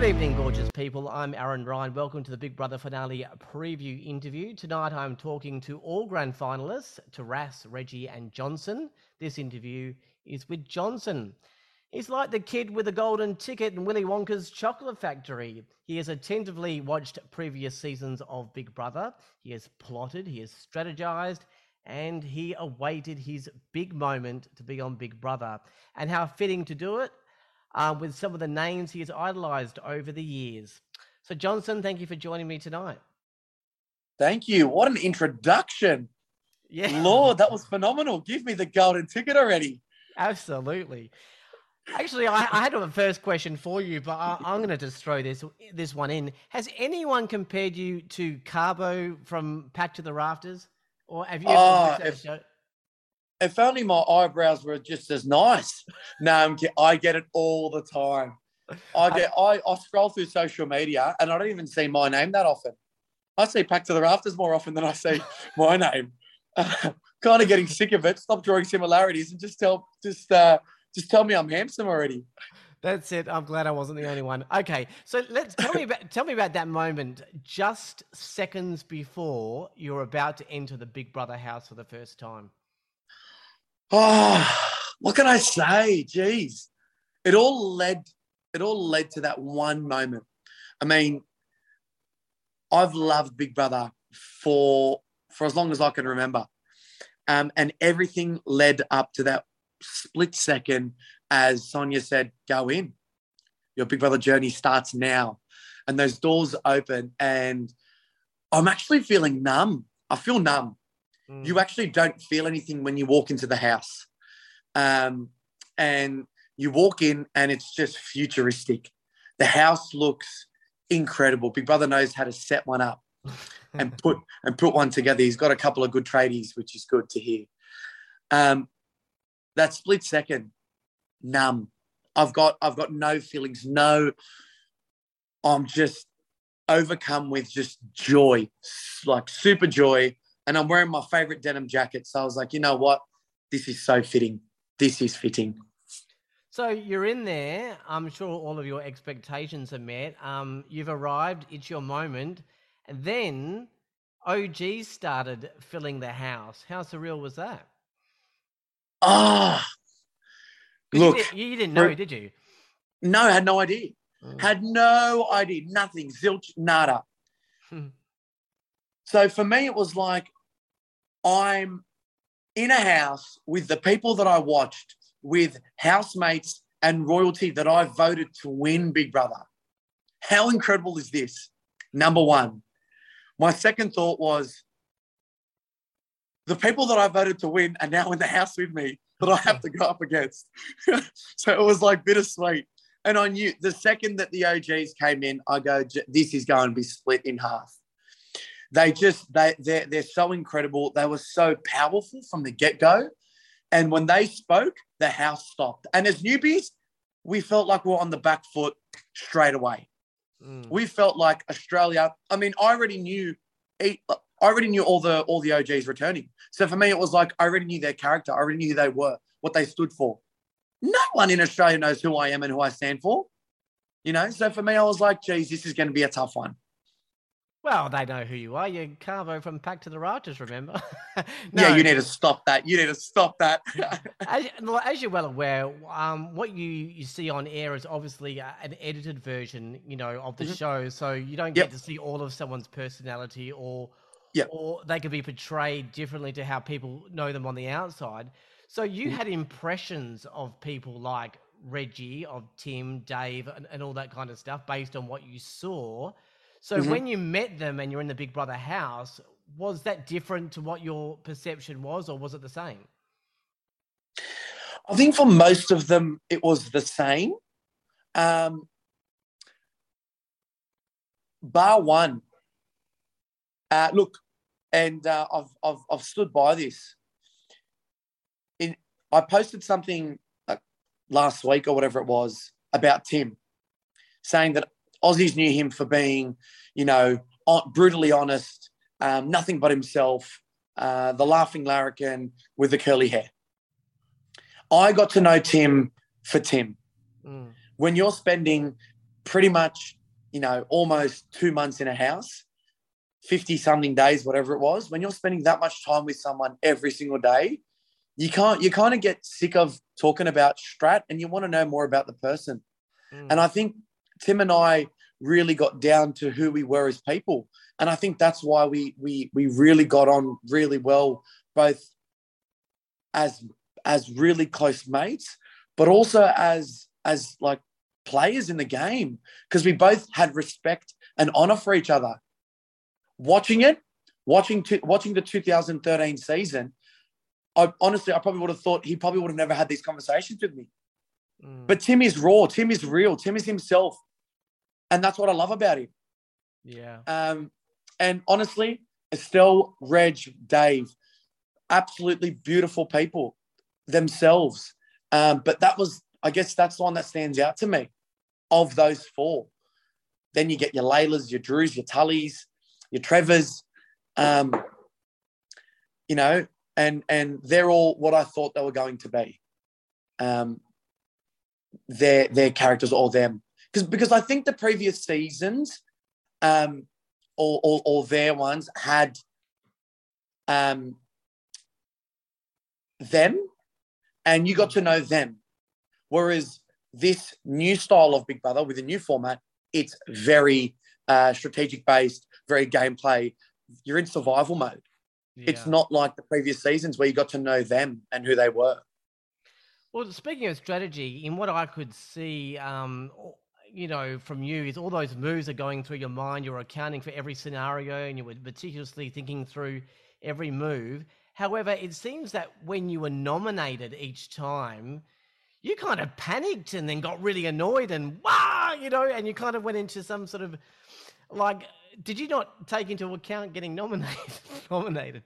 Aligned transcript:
Good 0.00 0.08
evening, 0.08 0.34
gorgeous 0.34 0.70
people. 0.70 1.10
I'm 1.10 1.34
Aaron 1.34 1.66
Ryan. 1.66 1.92
Welcome 1.92 2.24
to 2.24 2.30
the 2.30 2.36
Big 2.38 2.56
Brother 2.56 2.78
finale 2.78 3.26
preview 3.52 4.02
interview. 4.02 4.54
Tonight 4.54 4.94
I'm 4.94 5.14
talking 5.14 5.60
to 5.60 5.76
all 5.80 6.06
grand 6.06 6.34
finalists, 6.34 6.98
Taras, 7.12 7.66
Reggie, 7.68 8.08
and 8.08 8.32
Johnson. 8.32 8.88
This 9.20 9.38
interview 9.38 9.92
is 10.24 10.48
with 10.48 10.64
Johnson. 10.64 11.34
He's 11.90 12.08
like 12.08 12.30
the 12.30 12.40
kid 12.40 12.70
with 12.70 12.86
the 12.86 12.92
golden 12.92 13.36
ticket 13.36 13.74
in 13.74 13.84
Willy 13.84 14.04
Wonka's 14.04 14.48
chocolate 14.48 14.98
factory. 14.98 15.62
He 15.84 15.98
has 15.98 16.08
attentively 16.08 16.80
watched 16.80 17.18
previous 17.30 17.76
seasons 17.76 18.22
of 18.26 18.54
Big 18.54 18.74
Brother. 18.74 19.12
He 19.42 19.52
has 19.52 19.68
plotted, 19.78 20.26
he 20.26 20.40
has 20.40 20.50
strategized, 20.50 21.40
and 21.84 22.24
he 22.24 22.54
awaited 22.58 23.18
his 23.18 23.50
big 23.72 23.92
moment 23.92 24.48
to 24.56 24.62
be 24.62 24.80
on 24.80 24.94
Big 24.94 25.20
Brother. 25.20 25.60
And 25.94 26.08
how 26.08 26.26
fitting 26.26 26.64
to 26.64 26.74
do 26.74 27.00
it 27.00 27.10
uh, 27.74 27.94
with 27.98 28.14
some 28.14 28.34
of 28.34 28.40
the 28.40 28.48
names 28.48 28.90
he 28.90 29.00
has 29.00 29.10
idolized 29.10 29.78
over 29.84 30.12
the 30.12 30.22
years. 30.22 30.80
So, 31.22 31.34
Johnson, 31.34 31.82
thank 31.82 32.00
you 32.00 32.06
for 32.06 32.16
joining 32.16 32.48
me 32.48 32.58
tonight. 32.58 32.98
Thank 34.18 34.48
you. 34.48 34.68
What 34.68 34.88
an 34.88 34.96
introduction. 34.96 36.08
Yeah. 36.68 37.00
Lord, 37.02 37.38
that 37.38 37.50
was 37.50 37.64
phenomenal. 37.64 38.20
Give 38.20 38.44
me 38.44 38.54
the 38.54 38.66
golden 38.66 39.06
ticket 39.06 39.36
already. 39.36 39.80
Absolutely. 40.16 41.10
Actually, 41.94 42.26
I, 42.26 42.46
I 42.52 42.60
had 42.60 42.74
a 42.74 42.88
first 42.90 43.22
question 43.22 43.56
for 43.56 43.80
you, 43.80 44.00
but 44.00 44.12
I, 44.12 44.38
am 44.44 44.58
going 44.58 44.68
to 44.68 44.76
just 44.76 45.02
throw 45.02 45.22
this 45.22 45.42
this 45.74 45.94
one 45.94 46.10
in. 46.10 46.32
Has 46.50 46.68
anyone 46.76 47.26
compared 47.26 47.74
you 47.74 48.02
to 48.02 48.38
Carbo 48.44 49.16
from 49.24 49.70
Packed 49.72 49.96
to 49.96 50.02
the 50.02 50.12
Rafters, 50.12 50.68
or 51.08 51.24
have 51.24 51.42
you? 51.42 51.48
Ever 51.48 51.58
oh, 51.58 51.96
if, 52.04 52.24
if, 53.40 53.58
only 53.58 53.82
my 53.82 54.00
eyebrows 54.00 54.64
were 54.64 54.78
just 54.78 55.10
as 55.10 55.26
nice. 55.26 55.84
No, 56.20 56.54
I 56.78 56.96
get 56.96 57.16
it 57.16 57.24
all 57.32 57.70
the 57.70 57.82
time. 57.82 58.36
I 58.94 59.10
get 59.10 59.32
I, 59.38 59.60
I 59.66 59.74
scroll 59.76 60.10
through 60.10 60.26
social 60.26 60.66
media 60.66 61.16
and 61.18 61.32
I 61.32 61.38
don't 61.38 61.48
even 61.48 61.66
see 61.66 61.88
my 61.88 62.08
name 62.08 62.32
that 62.32 62.46
often. 62.46 62.72
I 63.38 63.46
see 63.46 63.64
Packed 63.64 63.86
to 63.86 63.94
the 63.94 64.02
Rafters 64.02 64.36
more 64.36 64.54
often 64.54 64.74
than 64.74 64.84
I 64.84 64.92
see 64.92 65.20
my 65.56 65.76
name. 65.76 66.12
Uh, 66.56 66.90
kind 67.22 67.40
of 67.40 67.46
getting 67.46 67.68
sick 67.68 67.92
of 67.92 68.04
it. 68.04 68.18
Stop 68.18 68.42
drawing 68.42 68.64
similarities 68.64 69.30
and 69.30 69.38
just 69.38 69.60
tell 69.60 69.86
just. 70.02 70.32
Uh, 70.32 70.58
just 70.94 71.10
tell 71.10 71.24
me 71.24 71.34
I'm 71.34 71.48
handsome 71.48 71.86
already. 71.86 72.24
That's 72.82 73.12
it. 73.12 73.28
I'm 73.28 73.44
glad 73.44 73.66
I 73.66 73.70
wasn't 73.70 74.00
the 74.00 74.08
only 74.08 74.22
one. 74.22 74.44
Okay, 74.54 74.86
so 75.04 75.22
let's 75.28 75.54
tell 75.54 75.72
me 75.74 75.82
about 75.82 76.10
tell 76.10 76.24
me 76.24 76.32
about 76.32 76.54
that 76.54 76.66
moment 76.66 77.22
just 77.42 78.02
seconds 78.14 78.82
before 78.82 79.68
you're 79.76 80.02
about 80.02 80.38
to 80.38 80.50
enter 80.50 80.76
the 80.76 80.86
Big 80.86 81.12
Brother 81.12 81.36
house 81.36 81.68
for 81.68 81.74
the 81.74 81.84
first 81.84 82.18
time. 82.18 82.50
Oh, 83.90 84.58
what 85.00 85.16
can 85.16 85.26
I 85.26 85.38
say? 85.38 86.04
Jeez, 86.08 86.66
it 87.24 87.34
all 87.34 87.74
led 87.74 88.04
it 88.54 88.62
all 88.62 88.88
led 88.88 89.10
to 89.12 89.22
that 89.22 89.38
one 89.38 89.86
moment. 89.86 90.24
I 90.80 90.84
mean, 90.84 91.22
I've 92.72 92.94
loved 92.94 93.36
Big 93.36 93.54
Brother 93.54 93.92
for 94.12 95.00
for 95.30 95.46
as 95.46 95.54
long 95.54 95.70
as 95.70 95.80
I 95.80 95.90
can 95.90 96.06
remember, 96.06 96.46
um, 97.28 97.50
and 97.56 97.72
everything 97.80 98.40
led 98.46 98.82
up 98.90 99.12
to 99.14 99.24
that 99.24 99.44
split 99.82 100.34
second 100.34 100.92
as 101.30 101.68
Sonia 101.68 102.00
said, 102.00 102.32
go 102.48 102.68
in. 102.68 102.92
Your 103.76 103.86
Big 103.86 104.00
Brother 104.00 104.18
journey 104.18 104.50
starts 104.50 104.94
now. 104.94 105.38
And 105.86 105.98
those 105.98 106.18
doors 106.18 106.54
open, 106.64 107.12
and 107.18 107.72
I'm 108.52 108.68
actually 108.68 109.00
feeling 109.00 109.42
numb. 109.42 109.86
I 110.08 110.16
feel 110.16 110.38
numb. 110.38 110.76
Mm. 111.30 111.46
You 111.46 111.58
actually 111.58 111.86
don't 111.88 112.20
feel 112.20 112.46
anything 112.46 112.82
when 112.82 112.96
you 112.96 113.06
walk 113.06 113.30
into 113.30 113.46
the 113.46 113.56
house. 113.56 114.06
Um, 114.74 115.30
and 115.78 116.26
you 116.56 116.70
walk 116.70 117.02
in, 117.02 117.26
and 117.34 117.50
it's 117.50 117.74
just 117.74 117.98
futuristic. 117.98 118.90
The 119.38 119.46
house 119.46 119.94
looks 119.94 120.46
incredible. 120.90 121.50
Big 121.50 121.66
Brother 121.66 121.86
knows 121.86 122.14
how 122.14 122.24
to 122.24 122.32
set 122.32 122.66
one 122.66 122.80
up 122.80 123.02
and 123.72 123.96
put 124.02 124.18
and 124.44 124.58
put 124.58 124.74
one 124.74 124.90
together. 124.90 125.22
He's 125.22 125.36
got 125.36 125.50
a 125.50 125.56
couple 125.56 125.82
of 125.82 125.90
good 125.90 126.04
tradies, 126.04 126.56
which 126.56 126.74
is 126.76 126.84
good 126.84 127.08
to 127.10 127.20
hear. 127.20 127.46
Um, 128.30 128.68
that 129.56 129.72
split 129.72 130.02
second, 130.02 130.50
numb. 131.22 131.68
I've 132.14 132.32
got 132.32 132.56
I've 132.60 132.76
got 132.76 132.92
no 132.92 133.20
feelings, 133.20 133.64
no. 133.64 134.12
I'm 135.42 135.64
just 135.64 136.06
overcome 136.68 137.30
with 137.30 137.50
just 137.50 137.78
joy, 137.92 138.50
like 139.06 139.28
super 139.28 139.66
joy. 139.66 140.16
And 140.50 140.58
I'm 140.58 140.66
wearing 140.66 140.90
my 140.90 141.00
favorite 141.12 141.42
denim 141.42 141.68
jacket. 141.68 142.08
So 142.08 142.22
I 142.22 142.24
was 142.24 142.34
like, 142.34 142.52
you 142.52 142.58
know 142.58 142.74
what? 142.74 143.02
This 143.52 143.68
is 143.68 143.84
so 143.86 144.02
fitting. 144.02 144.40
This 144.80 145.00
is 145.00 145.14
fitting. 145.14 145.54
So 146.50 146.70
you're 146.70 147.06
in 147.06 147.24
there. 147.24 147.78
I'm 147.88 148.10
sure 148.10 148.30
all 148.30 148.58
of 148.58 148.66
your 148.66 148.82
expectations 148.82 149.72
are 149.72 149.78
met. 149.78 150.16
Um, 150.20 150.64
you've 150.68 150.88
arrived. 150.88 151.46
It's 151.52 151.70
your 151.70 151.80
moment. 151.80 152.42
And 152.88 153.04
then 153.04 153.68
OG 154.26 154.82
started 154.82 155.52
filling 155.60 156.00
the 156.00 156.10
house. 156.10 156.64
How 156.68 156.82
surreal 156.82 157.20
was 157.20 157.36
that? 157.36 157.68
Ah, 159.00 159.64
oh, 160.92 160.98
look, 160.98 161.16
you, 161.16 161.22
did, 161.22 161.32
you 161.32 161.56
didn't 161.58 161.74
know, 161.74 161.94
did 161.94 162.10
you? 162.10 162.30
No, 163.02 163.20
I 163.20 163.30
had 163.30 163.44
no 163.44 163.60
idea. 163.60 163.90
Mm. 164.24 164.40
Had 164.40 164.64
no 164.64 165.28
idea. 165.32 165.62
Nothing. 165.68 166.10
Zilch. 166.10 166.50
Nada. 166.56 167.04
Hmm. 167.68 167.90
so 169.04 169.28
for 169.28 169.44
me, 169.44 169.66
it 169.66 169.74
was 169.76 169.94
like 169.94 170.26
I'm 171.24 171.84
in 172.56 172.70
a 172.70 172.80
house 172.80 173.38
with 173.46 173.68
the 173.68 173.76
people 173.76 174.14
that 174.16 174.26
I 174.26 174.38
watched, 174.38 174.96
with 175.22 175.58
housemates 175.76 176.62
and 176.82 177.06
royalty 177.06 177.50
that 177.50 177.68
I 177.68 177.84
voted 177.84 178.28
to 178.42 178.48
win 178.48 178.92
Big 178.92 179.12
Brother. 179.12 179.42
How 180.20 180.48
incredible 180.50 180.98
is 180.98 181.10
this? 181.10 181.50
Number 181.92 182.22
one. 182.22 182.62
My 183.38 183.52
second 183.52 183.92
thought 183.92 184.20
was, 184.20 184.62
the 186.46 186.56
people 186.56 186.86
that 186.86 186.98
I 186.98 187.08
voted 187.08 187.38
to 187.40 187.48
win 187.48 187.76
are 187.80 187.86
now 187.86 188.10
in 188.12 188.18
the 188.18 188.26
house 188.26 188.56
with 188.58 188.72
me 188.72 188.98
that 189.20 189.28
I 189.28 189.36
have 189.36 189.60
to 189.60 189.70
go 189.70 189.86
up 189.86 190.00
against. 190.00 190.46
so 191.36 191.52
it 191.52 191.60
was 191.60 191.80
like 191.80 192.04
bittersweet. 192.04 192.66
And 193.04 193.16
I 193.16 193.28
knew 193.28 193.52
the 193.60 193.72
second 193.72 194.16
that 194.16 194.30
the 194.30 194.44
OGs 194.44 194.94
came 194.94 195.22
in, 195.22 195.40
I 195.48 195.60
go, 195.60 195.84
this 196.08 196.34
is 196.34 196.44
going 196.44 196.70
to 196.70 196.74
be 196.74 196.82
split 196.82 197.24
in 197.24 197.38
half. 197.38 197.74
They 198.72 198.92
just, 198.92 199.32
they, 199.32 199.54
they're, 199.58 199.86
they're 199.86 200.02
so 200.02 200.32
incredible. 200.32 200.92
They 200.94 201.06
were 201.06 201.18
so 201.18 201.56
powerful 201.66 202.20
from 202.30 202.42
the 202.42 202.52
get 202.52 202.78
go. 202.78 203.08
And 203.72 203.90
when 203.90 204.06
they 204.06 204.26
spoke, 204.26 204.76
the 204.98 205.08
house 205.08 205.48
stopped. 205.48 205.86
And 205.92 206.06
as 206.06 206.22
newbies, 206.22 206.66
we 207.24 207.40
felt 207.40 207.66
like 207.66 207.84
we 207.84 207.92
are 207.92 208.00
on 208.00 208.10
the 208.10 208.16
back 208.16 208.44
foot 208.52 208.74
straight 209.14 209.54
away. 209.54 209.88
Mm. 210.44 210.68
We 210.70 210.86
felt 210.86 211.16
like 211.16 211.44
Australia. 211.50 212.14
I 212.30 212.36
mean, 212.36 212.52
I 212.60 212.72
already 212.72 212.98
knew 212.98 213.34
I 213.80 213.98
already 214.42 214.68
knew 214.68 214.82
all 214.82 215.00
the 215.00 215.20
all 215.22 215.40
the 215.40 215.52
OGs 215.52 215.86
returning. 215.86 216.28
So 216.50 216.66
for 216.66 216.76
me, 216.76 216.88
it 216.88 216.98
was 216.98 217.12
like 217.12 217.32
I 217.38 217.44
already 217.44 217.66
knew 217.66 217.80
their 217.80 217.92
character. 217.92 218.32
I 218.32 218.36
already 218.36 218.58
knew 218.58 218.68
who 218.68 218.74
they 218.74 218.88
were, 218.88 219.18
what 219.40 219.52
they 219.52 219.64
stood 219.64 219.92
for. 219.92 220.18
No 220.82 221.00
one 221.12 221.30
in 221.30 221.40
Australia 221.40 221.78
knows 221.78 222.00
who 222.00 222.16
I 222.16 222.28
am 222.28 222.42
and 222.42 222.52
who 222.52 222.60
I 222.60 222.70
stand 222.70 223.02
for. 223.02 223.26
You 224.04 224.14
know, 224.14 224.30
so 224.30 224.48
for 224.48 224.62
me, 224.62 224.76
I 224.76 224.82
was 224.82 224.98
like, 224.98 225.20
geez, 225.22 225.50
this 225.50 225.66
is 225.66 225.74
going 225.74 225.88
to 225.88 225.92
be 225.92 226.04
a 226.04 226.08
tough 226.08 226.34
one. 226.34 226.54
Well, 227.62 227.90
they 227.90 228.06
know 228.06 228.24
who 228.24 228.36
you 228.36 228.56
are. 228.56 228.66
You're 228.66 228.88
Carbo 229.00 229.40
from 229.40 229.58
Packed 229.58 229.84
to 229.84 229.90
the 229.90 229.98
Rafters, 229.98 230.40
remember? 230.40 230.80
no. 231.16 231.22
Yeah, 231.52 231.76
you 231.76 231.82
need 231.82 231.94
to 231.94 232.02
stop 232.02 232.46
that. 232.46 232.66
You 232.66 232.78
need 232.78 232.86
to 232.86 232.94
stop 232.94 233.38
that. 233.38 233.60
as, 234.26 234.46
as, 234.84 235.02
you're 235.02 235.10
well 235.10 235.26
aware, 235.26 235.70
um, 235.90 236.34
what 236.34 236.50
you, 236.50 236.66
you 236.66 237.04
see 237.04 237.28
on 237.28 237.46
air 237.46 237.74
is 237.74 237.84
obviously 237.84 238.40
an 238.40 238.74
edited 238.80 239.22
version, 239.22 239.78
you 239.86 239.96
know, 239.96 240.20
of 240.22 240.38
the 240.38 240.44
mm-hmm. 240.44 240.54
show. 240.54 240.88
So 240.88 241.12
you 241.12 241.36
don't 241.36 241.52
get 241.52 241.64
yep. 241.64 241.70
to 241.72 241.78
see 241.78 241.98
all 241.98 242.22
of 242.22 242.32
someone's 242.32 242.66
personality 242.66 243.52
or 243.52 243.90
yeah. 244.32 244.44
Or 244.50 244.80
they 244.86 245.00
could 245.00 245.10
be 245.10 245.22
portrayed 245.22 245.92
differently 245.92 246.32
to 246.32 246.44
how 246.44 246.60
people 246.60 247.04
know 247.12 247.32
them 247.32 247.46
on 247.46 247.54
the 247.54 247.68
outside. 247.68 248.30
So 248.68 248.84
you 248.84 249.08
mm. 249.08 249.10
had 249.10 249.26
impressions 249.26 250.26
of 250.32 250.58
people 250.60 251.00
like 251.00 251.38
Reggie, 251.68 252.24
of 252.26 252.44
Tim, 252.56 253.00
Dave, 253.00 253.48
and, 253.48 253.66
and 253.70 253.82
all 253.82 253.92
that 253.94 254.10
kind 254.12 254.30
of 254.30 254.38
stuff 254.38 254.64
based 254.66 254.94
on 254.96 255.06
what 255.06 255.24
you 255.24 255.38
saw. 255.38 256.12
So 256.60 256.78
mm-hmm. 256.78 256.90
when 256.90 257.06
you 257.06 257.18
met 257.18 257.58
them 257.58 257.80
and 257.80 257.90
you're 257.90 258.00
in 258.00 258.06
the 258.06 258.14
Big 258.14 258.32
Brother 258.32 258.52
house, 258.52 259.20
was 259.56 259.82
that 259.82 260.06
different 260.06 260.52
to 260.52 260.60
what 260.60 260.84
your 260.84 261.16
perception 261.18 261.82
was, 261.82 262.08
or 262.08 262.18
was 262.18 262.34
it 262.34 262.42
the 262.42 262.48
same? 262.48 262.84
I 264.88 264.94
think 264.94 265.14
for 265.14 265.26
most 265.26 265.70
of 265.70 265.86
them, 265.86 266.20
it 266.28 266.42
was 266.42 266.70
the 266.70 266.80
same. 266.80 267.32
Um, 268.14 268.68
bar 271.42 271.80
one, 271.80 272.22
uh, 273.70 273.90
look, 273.92 274.18
and 274.72 275.06
uh, 275.06 275.26
I've, 275.32 275.50
I've, 275.64 275.82
I've 275.90 276.02
stood 276.02 276.32
by 276.32 276.54
this. 276.54 276.96
In, 278.58 278.76
I 279.12 279.20
posted 279.22 279.62
something 279.62 280.18
uh, 280.48 280.56
last 281.08 281.44
week 281.44 281.68
or 281.68 281.74
whatever 281.74 282.00
it 282.00 282.06
was 282.06 282.52
about 282.72 283.04
Tim, 283.04 283.36
saying 284.22 284.54
that 284.54 284.68
Aussies 285.02 285.36
knew 285.36 285.50
him 285.50 285.70
for 285.70 285.84
being, 285.84 286.36
you 286.74 286.84
know, 286.84 287.20
brutally 287.72 288.12
honest, 288.12 288.70
um, 289.00 289.30
nothing 289.30 289.58
but 289.58 289.70
himself, 289.70 290.40
uh, 290.76 291.12
the 291.12 291.26
laughing 291.26 291.64
larrikin 291.64 292.32
with 292.56 292.70
the 292.70 292.78
curly 292.78 293.08
hair. 293.08 293.30
I 294.70 294.92
got 294.92 295.10
to 295.10 295.20
know 295.20 295.38
Tim 295.38 295.92
for 296.22 296.38
Tim. 296.38 296.76
Mm. 297.24 297.52
When 297.76 297.96
you're 297.96 298.12
spending 298.12 298.76
pretty 299.24 299.48
much, 299.48 299.98
you 300.32 300.40
know, 300.40 300.64
almost 300.68 301.30
two 301.32 301.50
months 301.50 301.80
in 301.80 301.88
a 301.88 301.94
house, 301.94 302.44
50 303.24 303.56
something 303.56 303.94
days, 303.94 304.24
whatever 304.24 304.54
it 304.54 304.60
was, 304.60 304.90
when 304.90 305.00
you're 305.00 305.10
spending 305.10 305.42
that 305.44 305.60
much 305.60 305.84
time 305.84 306.04
with 306.04 306.16
someone 306.16 306.56
every 306.62 306.90
single 306.90 307.18
day, 307.18 307.60
you 308.16 308.28
can't, 308.28 308.62
you 308.62 308.70
kind 308.70 308.94
of 308.94 309.00
get 309.00 309.24
sick 309.24 309.56
of 309.56 309.80
talking 309.98 310.26
about 310.26 310.58
strat 310.58 311.02
and 311.08 311.20
you 311.20 311.28
want 311.28 311.44
to 311.44 311.48
know 311.48 311.64
more 311.64 311.84
about 311.84 312.06
the 312.06 312.12
person. 312.12 312.62
Mm. 313.12 313.26
And 313.30 313.40
I 313.40 313.48
think 313.48 313.74
Tim 314.20 314.40
and 314.40 314.52
I 314.52 314.86
really 315.20 315.54
got 315.54 315.80
down 315.80 316.12
to 316.14 316.30
who 316.30 316.50
we 316.50 316.62
were 316.62 316.88
as 316.88 317.00
people. 317.00 317.48
And 317.78 317.88
I 317.88 317.94
think 317.94 318.18
that's 318.18 318.42
why 318.42 318.66
we 318.66 318.94
we 318.98 319.30
we 319.32 319.46
really 319.46 319.84
got 319.84 320.08
on 320.08 320.38
really 320.48 320.78
well, 320.78 321.22
both 321.54 321.82
as 323.14 323.42
as 323.84 324.10
really 324.10 324.46
close 324.46 324.86
mates, 324.86 325.36
but 325.76 325.88
also 325.88 326.32
as 326.36 326.86
as 327.04 327.36
like 327.40 327.60
players 328.04 328.50
in 328.50 328.56
the 328.56 328.64
game 328.64 329.18
because 329.48 329.64
we 329.64 329.72
both 329.72 330.06
had 330.12 330.34
respect 330.34 330.94
and 331.16 331.30
honor 331.34 331.56
for 331.56 331.74
each 331.74 331.90
other. 331.90 332.20
Watching 333.18 333.60
it, 333.62 333.78
watching 334.26 334.62
to, 334.64 334.80
watching 334.82 335.14
the 335.14 335.20
2013 335.20 336.16
season, 336.16 336.72
I 337.56 337.72
honestly 337.80 338.12
I 338.12 338.18
probably 338.18 338.40
would 338.40 338.50
have 338.50 338.60
thought 338.60 338.84
he 338.84 338.96
probably 338.96 339.20
would 339.20 339.30
have 339.30 339.36
never 339.36 339.54
had 339.54 339.68
these 339.68 339.82
conversations 339.82 340.40
with 340.42 340.54
me. 340.54 340.66
Mm. 341.44 341.66
But 341.66 341.80
Tim 341.80 342.02
is 342.02 342.18
raw. 342.18 342.46
Tim 342.46 342.70
is 342.70 342.84
real. 342.84 343.16
Tim 343.16 343.36
is 343.36 343.44
himself, 343.44 343.96
and 344.90 345.02
that's 345.02 345.18
what 345.18 345.28
I 345.28 345.32
love 345.32 345.50
about 345.50 345.78
him. 345.78 345.88
Yeah. 346.64 346.98
Um, 347.06 347.50
and 347.98 348.22
honestly, 348.28 348.82
Estelle, 349.12 349.76
Reg, 349.80 350.18
Dave, 350.46 350.94
absolutely 351.68 352.30
beautiful 352.30 352.86
people 352.86 353.36
themselves. 353.86 354.74
Um, 355.12 355.42
but 355.44 355.60
that 355.60 355.78
was, 355.78 356.02
I 356.22 356.30
guess, 356.30 356.54
that's 356.54 356.76
the 356.76 356.82
one 356.82 356.94
that 356.94 357.04
stands 357.04 357.38
out 357.38 357.56
to 357.58 357.66
me 357.66 357.90
of 358.50 358.74
those 358.74 359.06
four. 359.06 359.46
Then 360.34 360.50
you 360.50 360.56
get 360.56 360.74
your 360.74 360.84
Laylas, 360.84 361.30
your 361.30 361.40
Drews, 361.40 361.76
your 361.76 361.84
Tullys, 361.84 362.46
your 362.90 363.02
Trevors, 363.02 363.64
um, 364.16 364.52
you 366.08 366.16
know, 366.16 366.46
and 366.76 367.02
and 367.08 367.40
they're 367.42 367.70
all 367.70 367.96
what 367.98 368.14
I 368.14 368.24
thought 368.24 368.54
they 368.54 368.62
were 368.62 368.72
going 368.72 368.98
to 368.98 369.08
be. 369.08 369.40
Um, 370.18 370.60
their 371.88 372.28
their 372.28 372.50
characters 372.50 372.92
or 372.92 373.10
them 373.10 373.42
because 373.72 373.86
because 373.86 374.12
I 374.12 374.20
think 374.20 374.44
the 374.44 374.52
previous 374.52 375.04
seasons, 375.04 375.82
um, 376.42 376.86
or 377.36 377.60
or, 377.62 377.82
or 377.84 378.04
their 378.04 378.34
ones 378.34 378.68
had 378.76 379.18
um 380.48 380.96
them 382.98 383.38
and 384.24 384.46
you 384.46 384.54
got 384.54 384.70
to 384.70 384.80
know 384.80 385.00
them. 385.00 385.36
Whereas 386.08 386.60
this 386.92 387.34
new 387.44 387.76
style 387.76 388.14
of 388.14 388.26
Big 388.26 388.42
Brother 388.42 388.62
with 388.62 388.78
a 388.78 388.82
new 388.82 388.98
format, 388.98 389.40
it's 389.72 389.96
very 390.08 390.74
uh, 391.08 391.32
strategic 391.32 391.86
based, 391.86 392.26
very 392.48 392.66
gameplay. 392.66 393.34
You're 393.84 393.98
in 393.98 394.06
survival 394.06 394.56
mode. 394.56 394.82
Yeah. 395.36 395.50
It's 395.50 395.66
not 395.66 395.90
like 395.92 396.16
the 396.16 396.22
previous 396.22 396.62
seasons 396.62 396.98
where 396.98 397.08
you 397.08 397.14
got 397.14 397.28
to 397.30 397.38
know 397.38 397.62
them 397.62 398.02
and 398.12 398.26
who 398.26 398.34
they 398.34 398.48
were. 398.48 398.78
Well, 399.92 400.10
speaking 400.12 400.48
of 400.48 400.56
strategy, 400.56 401.22
in 401.24 401.36
what 401.36 401.48
I 401.48 401.66
could 401.66 401.94
see, 401.94 402.58
um, 402.58 403.10
you 403.72 403.88
know, 403.88 404.18
from 404.18 404.42
you 404.42 404.64
is 404.64 404.76
all 404.76 404.90
those 404.90 405.14
moves 405.14 405.48
are 405.48 405.54
going 405.54 405.82
through 405.82 405.98
your 405.98 406.08
mind. 406.08 406.44
You're 406.44 406.58
accounting 406.58 407.00
for 407.00 407.10
every 407.10 407.34
scenario, 407.34 408.06
and 408.08 408.18
you 408.18 408.24
were 408.24 408.34
meticulously 408.42 409.10
thinking 409.10 409.44
through 409.44 409.82
every 410.22 410.50
move. 410.50 411.04
However, 411.34 411.70
it 411.70 411.94
seems 411.94 412.32
that 412.32 412.50
when 412.64 412.88
you 412.88 413.00
were 413.00 413.10
nominated 413.10 413.94
each 413.98 414.34
time, 414.34 415.02
you 415.62 415.76
kind 415.76 416.00
of 416.00 416.14
panicked 416.16 416.74
and 416.74 416.88
then 416.88 417.00
got 417.00 417.22
really 417.22 417.46
annoyed 417.46 417.90
and 417.90 418.18
wow, 418.22 418.74
you 418.80 418.90
know, 418.90 419.04
and 419.04 419.26
you 419.26 419.34
kind 419.34 419.56
of 419.56 419.64
went 419.64 419.76
into 419.76 420.02
some 420.02 420.26
sort 420.26 420.42
of 420.42 420.56
like, 421.30 421.62
did 422.02 422.18
you 422.18 422.28
not 422.28 422.66
take 422.66 422.90
into 422.90 423.12
account 423.14 423.52
getting 423.52 423.74
nominated? 423.74 424.32
nominated? 424.70 425.22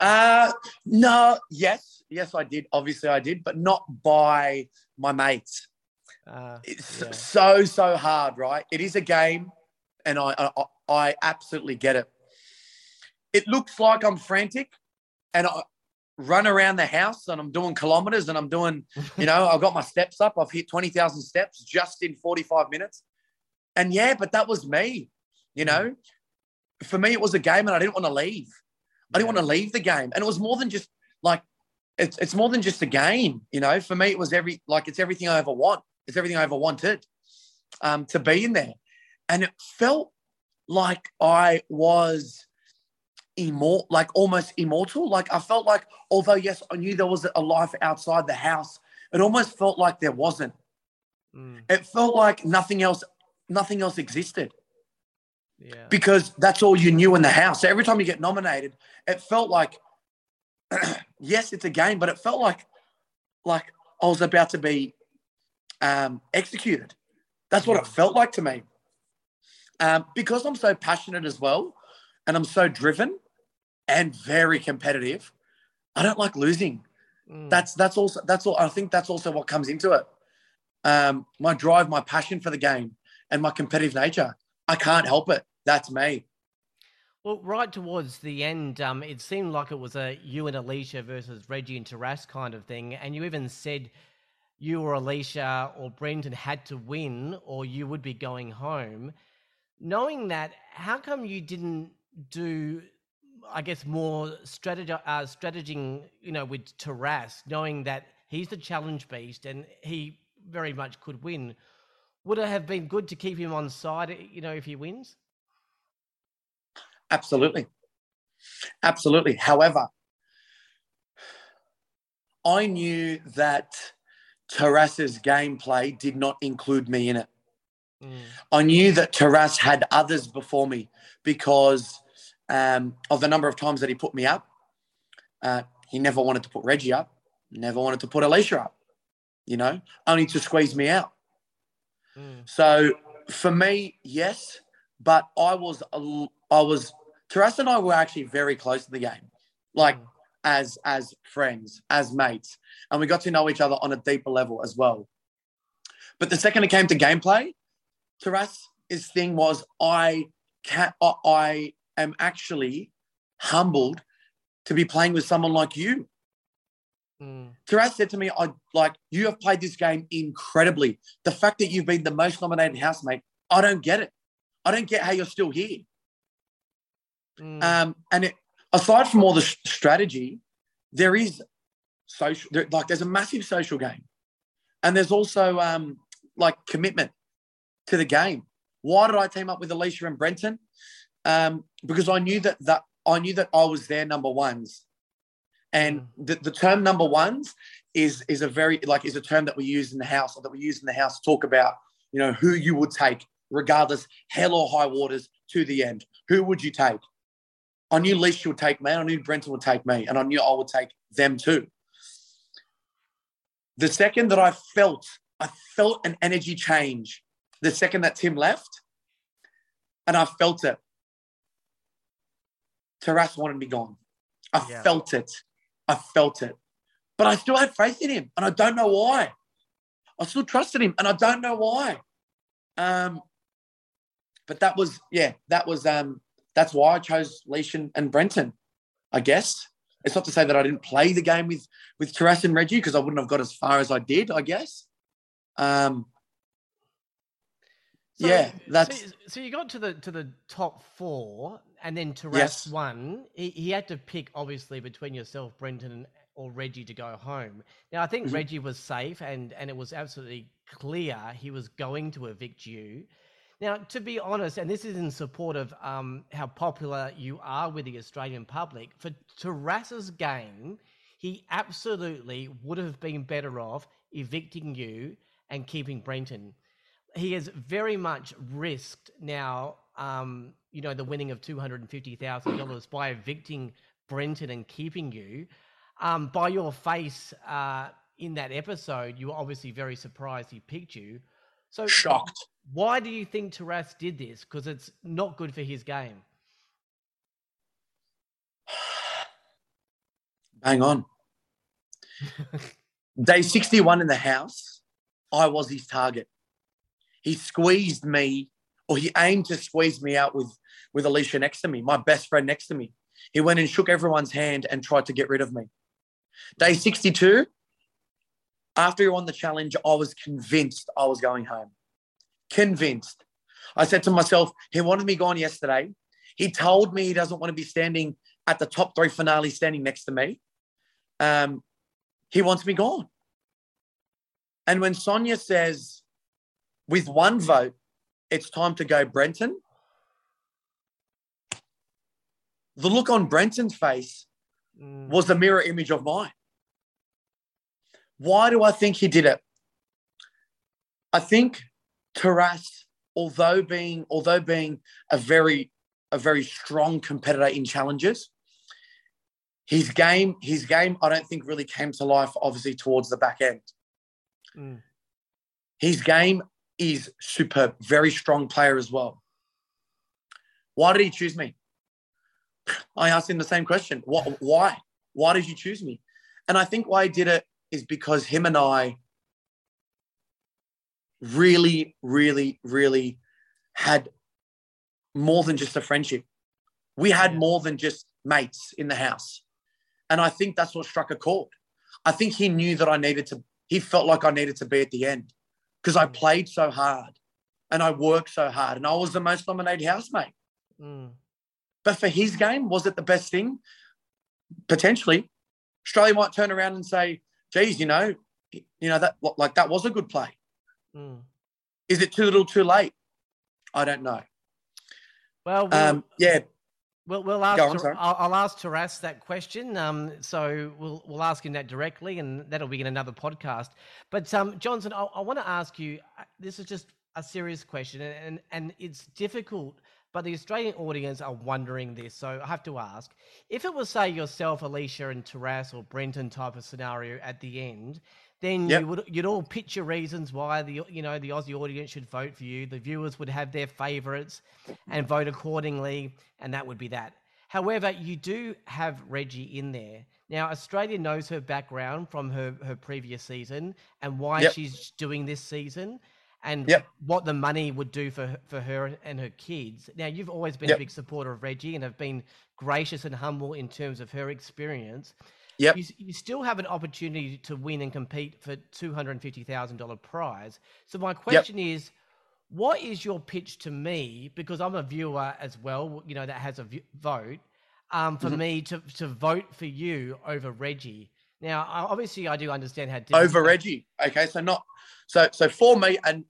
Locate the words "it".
8.72-8.80, 11.96-12.08, 13.34-13.48, 27.10-27.20, 30.22-30.26, 34.06-34.18, 39.42-39.50, 49.12-49.20, 51.68-51.86, 59.06-59.20, 62.08-62.18, 67.78-67.86, 79.92-80.04, 85.28-85.44, 89.02-89.20, 89.72-89.78, 112.38-112.48, 127.16-127.26, 156.64-156.70, 174.00-174.10, 178.26-178.34, 220.64-220.76, 225.14-225.30, 226.42-226.56, 259.68-259.76, 349.26-349.40, 377.28-377.44, 402.86-402.96, 412.00-412.12, 433.66-433.74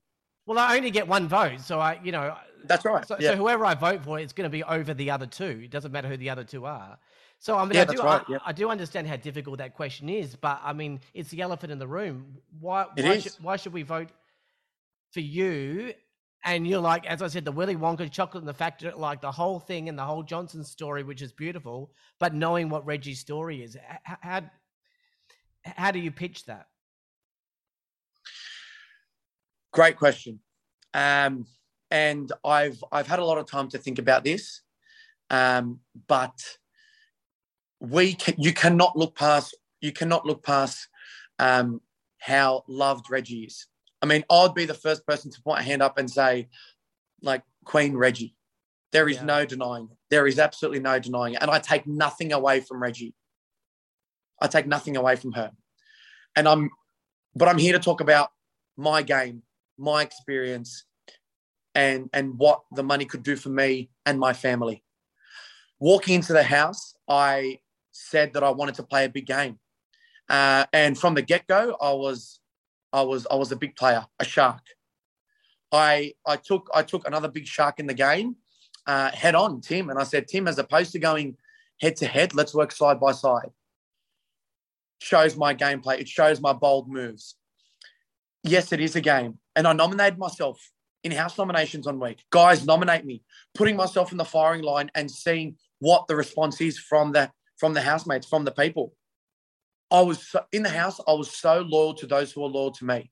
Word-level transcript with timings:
Well, 0.46 0.58
I 0.58 0.76
only 0.76 0.90
get 0.90 1.06
one 1.06 1.28
vote, 1.28 1.60
so 1.60 1.78
I, 1.80 2.00
you 2.02 2.12
know, 2.12 2.36
that's 2.64 2.84
right. 2.84 3.06
so, 3.06 3.16
yeah. 3.18 3.30
so 3.30 3.36
whoever 3.36 3.64
I 3.64 3.74
vote 3.74 4.02
for, 4.04 4.18
it's 4.18 4.32
going 4.32 4.44
to 4.50 4.52
be 4.52 4.64
over 4.64 4.92
the 4.92 5.10
other 5.10 5.26
two. 5.26 5.62
It 5.64 5.70
doesn't 5.70 5.92
matter 5.92 6.08
who 6.08 6.16
the 6.16 6.28
other 6.30 6.44
two 6.44 6.66
are. 6.66 6.98
So 7.44 7.58
I 7.58 7.66
mean, 7.66 7.74
Yeah, 7.74 7.82
I 7.82 7.84
do, 7.84 7.98
right, 7.98 8.22
I, 8.26 8.32
yeah. 8.32 8.38
I 8.46 8.52
do 8.52 8.70
understand 8.70 9.06
how 9.06 9.16
difficult 9.16 9.58
that 9.58 9.74
question 9.74 10.08
is, 10.08 10.34
but 10.34 10.62
I 10.64 10.72
mean, 10.72 11.00
it's 11.12 11.28
the 11.28 11.42
elephant 11.42 11.72
in 11.72 11.78
the 11.78 11.86
room. 11.86 12.38
Why? 12.58 12.86
It 12.96 13.04
why, 13.04 13.12
is. 13.16 13.22
Should, 13.24 13.32
why 13.42 13.56
should 13.56 13.74
we 13.74 13.82
vote 13.82 14.08
for 15.12 15.20
you? 15.20 15.92
And 16.42 16.66
you're 16.66 16.80
like, 16.80 17.04
as 17.04 17.20
I 17.20 17.26
said, 17.26 17.44
the 17.44 17.52
Willy 17.52 17.76
Wonka 17.76 18.10
chocolate 18.10 18.40
and 18.40 18.48
the 18.48 18.54
factor, 18.54 18.94
like 18.96 19.20
the 19.20 19.30
whole 19.30 19.60
thing 19.60 19.90
and 19.90 19.98
the 19.98 20.04
whole 20.04 20.22
Johnson 20.22 20.64
story, 20.64 21.02
which 21.02 21.20
is 21.20 21.32
beautiful, 21.32 21.92
but 22.18 22.32
knowing 22.32 22.70
what 22.70 22.86
Reggie's 22.86 23.20
story 23.20 23.62
is, 23.62 23.76
h- 23.76 23.82
h- 24.08 24.16
how 24.22 24.40
how 25.64 25.90
do 25.90 25.98
you 25.98 26.10
pitch 26.10 26.46
that? 26.46 26.68
Great 29.70 29.98
question. 29.98 30.40
Um, 30.94 31.46
and 31.90 32.32
I've 32.42 32.82
I've 32.90 33.06
had 33.06 33.18
a 33.18 33.24
lot 33.26 33.36
of 33.36 33.46
time 33.46 33.68
to 33.68 33.76
think 33.78 33.98
about 33.98 34.24
this, 34.24 34.62
um, 35.28 35.80
but 36.08 36.32
we 37.90 38.14
can, 38.14 38.34
you 38.38 38.52
cannot 38.52 38.96
look 38.96 39.14
past 39.16 39.56
you 39.84 39.92
cannot 39.92 40.24
look 40.24 40.42
past 40.42 40.88
um, 41.38 41.80
how 42.18 42.64
loved 42.66 43.10
Reggie 43.10 43.44
is. 43.44 43.66
I 44.00 44.06
mean, 44.06 44.24
I'd 44.30 44.54
be 44.54 44.64
the 44.64 44.72
first 44.72 45.06
person 45.06 45.30
to 45.30 45.42
point 45.42 45.60
a 45.60 45.62
hand 45.62 45.82
up 45.82 45.98
and 45.98 46.10
say, 46.10 46.48
like 47.20 47.42
Queen 47.64 47.94
Reggie. 47.94 48.34
There 48.92 49.08
is 49.08 49.16
Yeah. 49.16 49.24
no 49.24 49.44
denying. 49.44 49.88
it. 49.90 49.98
There 50.08 50.26
is 50.26 50.38
absolutely 50.38 50.80
no 50.80 50.98
denying 50.98 51.34
it. 51.34 51.42
And 51.42 51.50
I 51.50 51.58
take 51.58 51.86
nothing 51.86 52.32
away 52.32 52.60
from 52.60 52.80
Reggie. 52.80 53.14
I 54.40 54.46
take 54.46 54.66
nothing 54.66 54.96
away 54.96 55.16
from 55.16 55.32
her. 55.32 55.52
And 56.34 56.48
I'm, 56.48 56.70
but 57.34 57.48
I'm 57.48 57.58
here 57.58 57.74
to 57.74 57.78
talk 57.78 58.00
about 58.00 58.30
my 58.76 59.02
game, 59.02 59.42
my 59.76 60.02
experience, 60.02 60.84
and 61.74 62.08
and 62.12 62.38
what 62.38 62.62
the 62.72 62.82
money 62.82 63.04
could 63.04 63.22
do 63.22 63.36
for 63.36 63.48
me 63.50 63.90
and 64.06 64.18
my 64.18 64.32
family. 64.32 64.82
Walking 65.78 66.14
into 66.14 66.32
the 66.32 66.42
house, 66.42 66.94
I 67.08 67.58
said 67.94 68.32
that 68.34 68.42
I 68.42 68.50
wanted 68.50 68.74
to 68.76 68.82
play 68.82 69.04
a 69.04 69.08
big 69.08 69.26
game, 69.26 69.58
uh, 70.28 70.66
and 70.72 70.98
from 70.98 71.14
the 71.14 71.22
get 71.22 71.46
go, 71.46 71.76
I 71.80 71.92
was, 71.92 72.40
I 72.92 73.02
was, 73.02 73.26
I 73.30 73.36
was 73.36 73.52
a 73.52 73.56
big 73.56 73.76
player, 73.76 74.04
a 74.18 74.24
shark. 74.24 74.62
I 75.72 76.14
I 76.26 76.36
took 76.36 76.68
I 76.74 76.82
took 76.82 77.06
another 77.06 77.28
big 77.28 77.46
shark 77.46 77.80
in 77.80 77.86
the 77.86 77.94
game, 77.94 78.36
uh, 78.86 79.10
head 79.10 79.34
on, 79.34 79.60
Tim, 79.60 79.90
and 79.90 79.98
I 79.98 80.04
said, 80.04 80.28
Tim, 80.28 80.46
as 80.48 80.58
opposed 80.58 80.92
to 80.92 80.98
going 80.98 81.36
head 81.80 81.96
to 81.96 82.06
head, 82.06 82.34
let's 82.34 82.54
work 82.54 82.72
side 82.72 83.00
by 83.00 83.12
side. 83.12 83.50
Shows 85.00 85.36
my 85.36 85.54
gameplay. 85.54 86.00
It 86.00 86.08
shows 86.08 86.40
my 86.40 86.52
bold 86.52 86.88
moves. 86.88 87.36
Yes, 88.42 88.72
it 88.72 88.80
is 88.80 88.96
a 88.96 89.00
game, 89.00 89.38
and 89.56 89.66
I 89.66 89.72
nominated 89.72 90.18
myself 90.18 90.60
in 91.02 91.12
house 91.12 91.36
nominations 91.36 91.86
on 91.86 92.00
week. 92.00 92.24
Guys, 92.30 92.64
nominate 92.64 93.04
me. 93.04 93.22
Putting 93.54 93.76
myself 93.76 94.12
in 94.12 94.18
the 94.18 94.24
firing 94.24 94.62
line 94.62 94.90
and 94.94 95.10
seeing 95.10 95.56
what 95.78 96.06
the 96.08 96.16
response 96.16 96.60
is 96.60 96.78
from 96.78 97.12
the 97.12 97.30
from 97.64 97.72
the 97.72 97.80
housemates, 97.80 98.26
from 98.26 98.44
the 98.44 98.50
people. 98.50 98.92
I 99.90 100.02
was 100.02 100.28
so, 100.28 100.40
in 100.52 100.62
the 100.62 100.68
house. 100.68 101.00
I 101.08 101.14
was 101.14 101.34
so 101.34 101.62
loyal 101.66 101.94
to 101.94 102.06
those 102.06 102.30
who 102.30 102.42
were 102.42 102.48
loyal 102.48 102.72
to 102.72 102.84
me, 102.84 103.10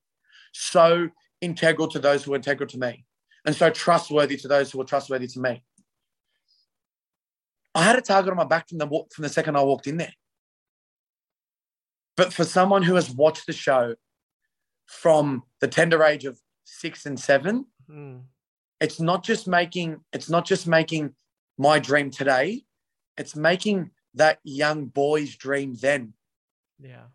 so 0.51 1.09
integral 1.41 1.87
to 1.87 1.97
those 1.97 2.23
who 2.23 2.31
were 2.31 2.37
integral 2.37 2.69
to 2.69 2.77
me, 2.77 3.03
and 3.47 3.55
so 3.55 3.71
trustworthy 3.71 4.37
to 4.37 4.47
those 4.47 4.71
who 4.71 4.77
were 4.77 4.83
trustworthy 4.83 5.25
to 5.25 5.39
me. 5.39 5.63
I 7.73 7.83
had 7.83 7.95
a 7.95 8.01
target 8.01 8.29
on 8.29 8.37
my 8.37 8.43
back 8.43 8.69
from 8.69 8.77
the 8.77 8.85
from 8.85 9.23
the 9.23 9.29
second 9.29 9.55
I 9.57 9.63
walked 9.63 9.87
in 9.87 9.97
there. 9.97 10.13
But 12.15 12.31
for 12.31 12.43
someone 12.43 12.83
who 12.83 12.93
has 12.93 13.09
watched 13.09 13.47
the 13.47 13.53
show 13.53 13.95
from 14.85 15.41
the 15.61 15.67
tender 15.67 16.03
age 16.03 16.25
of 16.25 16.39
six 16.63 17.07
and 17.07 17.19
seven, 17.19 17.65
Hmm. 17.89 18.17
it's 18.79 18.99
not 18.99 19.23
just 19.23 19.47
making 19.47 20.01
it's 20.13 20.29
not 20.29 20.45
just 20.45 20.67
making 20.67 21.15
my 21.57 21.79
dream 21.79 22.11
today 22.11 22.63
it's 23.17 23.35
making 23.35 23.91
that 24.15 24.39
young 24.43 24.85
boy's 24.85 25.35
dream 25.35 25.75
then. 25.79 26.13
Yeah. 26.79 27.05